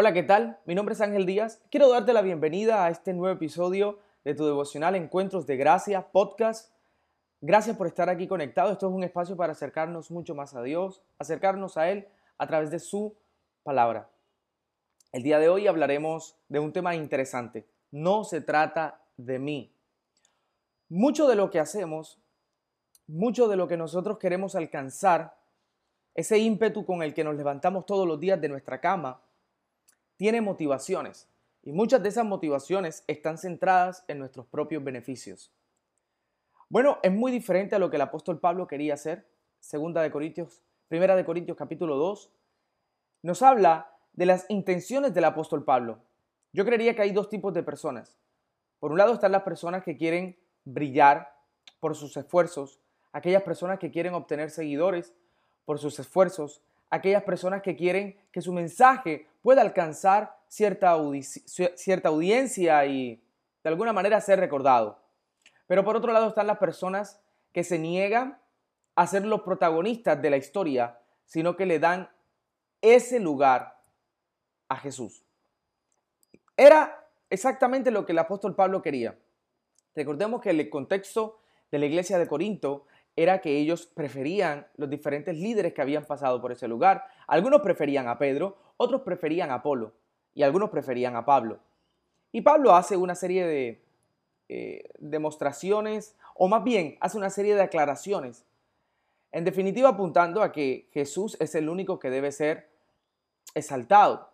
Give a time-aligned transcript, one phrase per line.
[0.00, 0.58] Hola, ¿qué tal?
[0.64, 1.60] Mi nombre es Ángel Díaz.
[1.70, 6.72] Quiero darte la bienvenida a este nuevo episodio de tu devocional Encuentros de Gracia podcast.
[7.42, 8.72] Gracias por estar aquí conectado.
[8.72, 12.70] Esto es un espacio para acercarnos mucho más a Dios, acercarnos a Él a través
[12.70, 13.14] de su
[13.62, 14.08] palabra.
[15.12, 17.68] El día de hoy hablaremos de un tema interesante.
[17.90, 19.70] No se trata de mí.
[20.88, 22.18] Mucho de lo que hacemos,
[23.06, 25.36] mucho de lo que nosotros queremos alcanzar,
[26.14, 29.20] ese ímpetu con el que nos levantamos todos los días de nuestra cama,
[30.20, 31.30] tiene motivaciones
[31.62, 35.50] y muchas de esas motivaciones están centradas en nuestros propios beneficios.
[36.68, 39.26] Bueno, es muy diferente a lo que el apóstol Pablo quería hacer.
[39.60, 42.30] Segunda de Corintios, Primera de Corintios capítulo 2
[43.22, 46.00] nos habla de las intenciones del apóstol Pablo.
[46.52, 48.18] Yo creería que hay dos tipos de personas.
[48.78, 51.34] Por un lado están las personas que quieren brillar
[51.80, 52.78] por sus esfuerzos,
[53.12, 55.14] aquellas personas que quieren obtener seguidores
[55.64, 60.96] por sus esfuerzos, aquellas personas que quieren que su mensaje pueda alcanzar cierta,
[61.76, 63.22] cierta audiencia y
[63.62, 64.98] de alguna manera ser recordado.
[65.66, 67.20] Pero por otro lado están las personas
[67.52, 68.38] que se niegan
[68.96, 72.10] a ser los protagonistas de la historia, sino que le dan
[72.82, 73.80] ese lugar
[74.68, 75.24] a Jesús.
[76.56, 79.16] Era exactamente lo que el apóstol Pablo quería.
[79.94, 82.86] Recordemos que el contexto de la iglesia de Corinto
[83.22, 87.04] era que ellos preferían los diferentes líderes que habían pasado por ese lugar.
[87.26, 89.92] Algunos preferían a Pedro, otros preferían a Apolo
[90.32, 91.58] y algunos preferían a Pablo.
[92.32, 93.82] Y Pablo hace una serie de
[94.48, 98.46] eh, demostraciones, o más bien hace una serie de aclaraciones,
[99.32, 102.70] en definitiva apuntando a que Jesús es el único que debe ser
[103.54, 104.30] exaltado,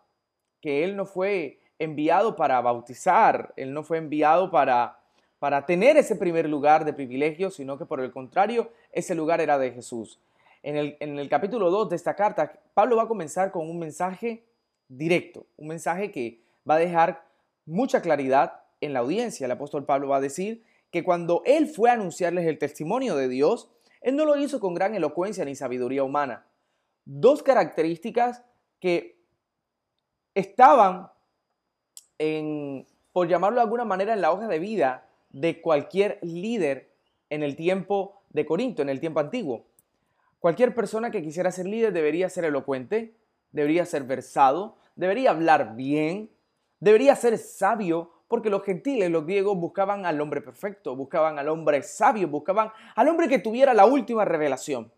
[0.60, 5.00] que Él no fue enviado para bautizar, Él no fue enviado para
[5.38, 9.58] para tener ese primer lugar de privilegio, sino que por el contrario, ese lugar era
[9.58, 10.20] de Jesús.
[10.62, 14.44] En el, capítulo 2 de esta carta, Pablo va a comenzar con un mensaje
[14.88, 17.24] directo, un mensaje que va a dejar
[17.66, 19.44] mucha claridad en la audiencia.
[19.44, 23.28] El apóstol Pablo va a decir que cuando él fue a anunciarles el testimonio de
[23.28, 23.70] Dios,
[24.00, 26.46] él no lo hizo con gran elocuencia ni sabiduría humana.
[27.04, 28.42] Dos características
[28.80, 29.20] que
[30.34, 31.10] estaban
[33.12, 35.05] por llamarlo de alguna manera, en la hoja de vida
[35.36, 36.88] de cualquier líder
[37.28, 39.66] en el tiempo de Corinto, en el tiempo antiguo.
[40.38, 43.14] Cualquier persona que quisiera ser líder debería ser elocuente,
[43.52, 46.30] debería ser versado, debería hablar bien,
[46.80, 51.82] debería ser sabio, porque los gentiles, los griegos, buscaban al hombre perfecto, buscaban al hombre
[51.82, 54.90] sabio, buscaban al hombre que tuviera la última revelación.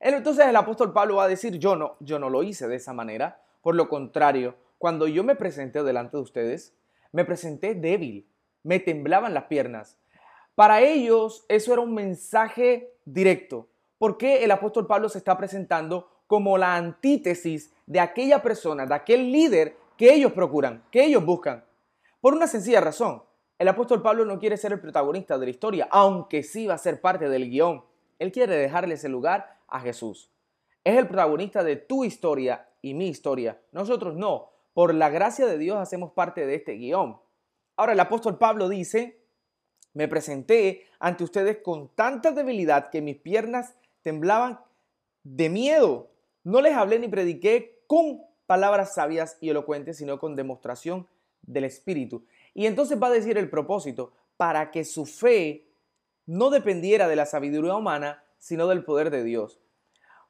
[0.00, 2.92] Entonces el apóstol Pablo va a decir, yo no, yo no lo hice de esa
[2.92, 3.40] manera.
[3.62, 6.74] Por lo contrario, cuando yo me presenté delante de ustedes,
[7.12, 8.26] me presenté débil,
[8.66, 9.96] me temblaban las piernas.
[10.56, 13.68] Para ellos eso era un mensaje directo.
[13.98, 19.32] porque el apóstol Pablo se está presentando como la antítesis de aquella persona, de aquel
[19.32, 21.64] líder que ellos procuran, que ellos buscan?
[22.20, 23.22] Por una sencilla razón.
[23.58, 26.78] El apóstol Pablo no quiere ser el protagonista de la historia, aunque sí va a
[26.78, 27.84] ser parte del guion.
[28.18, 30.30] Él quiere dejarle ese lugar a Jesús.
[30.84, 33.58] Es el protagonista de tu historia y mi historia.
[33.72, 34.50] Nosotros no.
[34.74, 37.18] Por la gracia de Dios hacemos parte de este guion.
[37.76, 39.20] Ahora el apóstol Pablo dice,
[39.92, 44.60] me presenté ante ustedes con tanta debilidad que mis piernas temblaban
[45.22, 46.10] de miedo.
[46.44, 51.06] No les hablé ni prediqué con palabras sabias y elocuentes, sino con demostración
[51.42, 52.24] del Espíritu.
[52.54, 55.66] Y entonces va a decir el propósito, para que su fe
[56.26, 59.60] no dependiera de la sabiduría humana, sino del poder de Dios.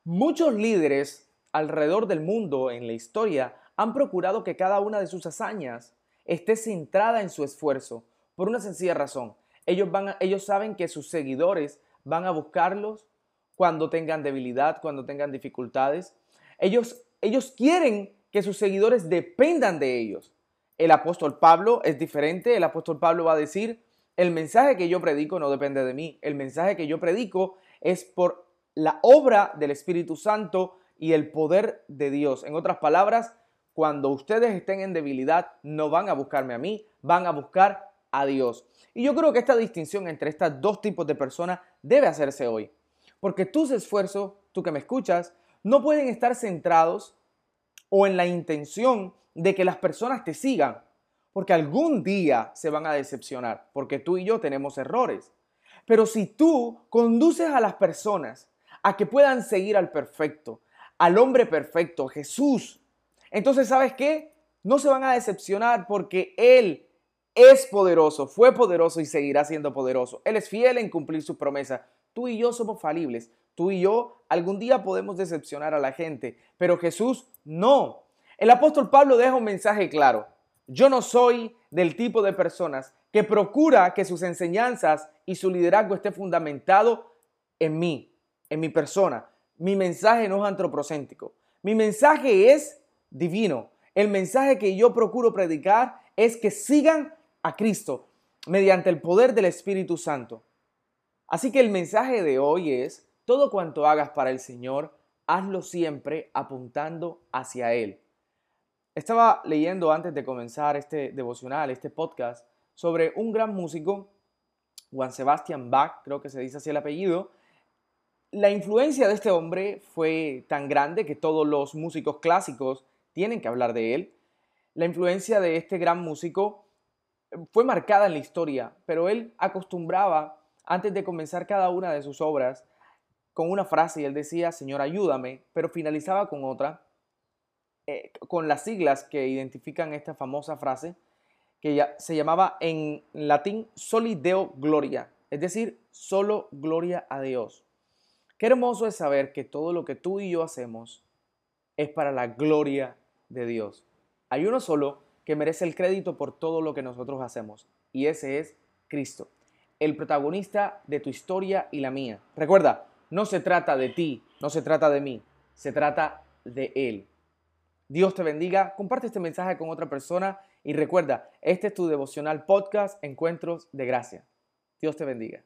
[0.04, 5.26] Muchos líderes alrededor del mundo en la historia han procurado que cada una de sus
[5.26, 5.96] hazañas
[6.26, 8.04] esté centrada en su esfuerzo,
[8.34, 9.34] por una sencilla razón.
[9.64, 13.06] Ellos, van ellos saben que sus seguidores van a buscarlos
[13.54, 16.14] cuando tengan debilidad, cuando tengan dificultades.
[16.58, 20.32] Ellos, ellos quieren que sus seguidores dependan de ellos.
[20.78, 22.54] El apóstol Pablo es diferente.
[22.54, 23.82] El apóstol Pablo va a decir,
[24.16, 26.18] el mensaje que yo predico no depende de mí.
[26.22, 31.84] El mensaje que yo predico es por la obra del Espíritu Santo y el poder
[31.88, 32.44] de Dios.
[32.44, 33.34] En otras palabras,
[33.76, 38.24] cuando ustedes estén en debilidad, no van a buscarme a mí, van a buscar a
[38.24, 38.64] Dios.
[38.94, 42.70] Y yo creo que esta distinción entre estos dos tipos de personas debe hacerse hoy.
[43.20, 47.18] Porque tus esfuerzos, tú que me escuchas, no pueden estar centrados
[47.90, 50.82] o en la intención de que las personas te sigan.
[51.34, 55.32] Porque algún día se van a decepcionar, porque tú y yo tenemos errores.
[55.84, 58.48] Pero si tú conduces a las personas
[58.82, 60.62] a que puedan seguir al perfecto,
[60.96, 62.80] al hombre perfecto, Jesús,
[63.30, 64.32] entonces, ¿sabes qué?
[64.62, 66.86] No se van a decepcionar porque Él
[67.34, 70.22] es poderoso, fue poderoso y seguirá siendo poderoso.
[70.24, 71.86] Él es fiel en cumplir su promesa.
[72.12, 73.30] Tú y yo somos falibles.
[73.54, 78.04] Tú y yo algún día podemos decepcionar a la gente, pero Jesús no.
[78.38, 80.26] El apóstol Pablo deja un mensaje claro.
[80.66, 85.94] Yo no soy del tipo de personas que procura que sus enseñanzas y su liderazgo
[85.94, 87.14] esté fundamentado
[87.58, 88.14] en mí,
[88.50, 89.26] en mi persona.
[89.56, 91.34] Mi mensaje no es antropocéntrico.
[91.62, 93.70] Mi mensaje es divino.
[93.94, 98.08] El mensaje que yo procuro predicar es que sigan a Cristo
[98.46, 100.44] mediante el poder del Espíritu Santo.
[101.28, 106.30] Así que el mensaje de hoy es, todo cuanto hagas para el Señor, hazlo siempre
[106.34, 108.00] apuntando hacia Él.
[108.94, 114.12] Estaba leyendo antes de comenzar este devocional, este podcast, sobre un gran músico,
[114.92, 117.30] Juan Sebastian Bach, creo que se dice así el apellido.
[118.30, 122.84] La influencia de este hombre fue tan grande que todos los músicos clásicos
[123.16, 124.14] tienen que hablar de él.
[124.74, 126.66] La influencia de este gran músico
[127.50, 132.20] fue marcada en la historia, pero él acostumbraba, antes de comenzar cada una de sus
[132.20, 132.66] obras,
[133.32, 136.82] con una frase y él decía, Señor, ayúdame, pero finalizaba con otra,
[137.86, 140.94] eh, con las siglas que identifican esta famosa frase,
[141.62, 147.64] que ya, se llamaba en latín Soli Deo Gloria, es decir, solo gloria a Dios.
[148.36, 151.02] Qué hermoso es saber que todo lo que tú y yo hacemos
[151.78, 152.94] es para la gloria
[153.28, 153.84] de Dios.
[154.28, 158.38] Hay uno solo que merece el crédito por todo lo que nosotros hacemos, y ese
[158.38, 158.56] es
[158.88, 159.28] Cristo,
[159.80, 162.20] el protagonista de tu historia y la mía.
[162.36, 165.22] Recuerda, no se trata de ti, no se trata de mí,
[165.54, 167.06] se trata de Él.
[167.88, 172.44] Dios te bendiga, comparte este mensaje con otra persona y recuerda, este es tu devocional
[172.44, 174.24] podcast Encuentros de Gracia.
[174.80, 175.42] Dios te bendiga.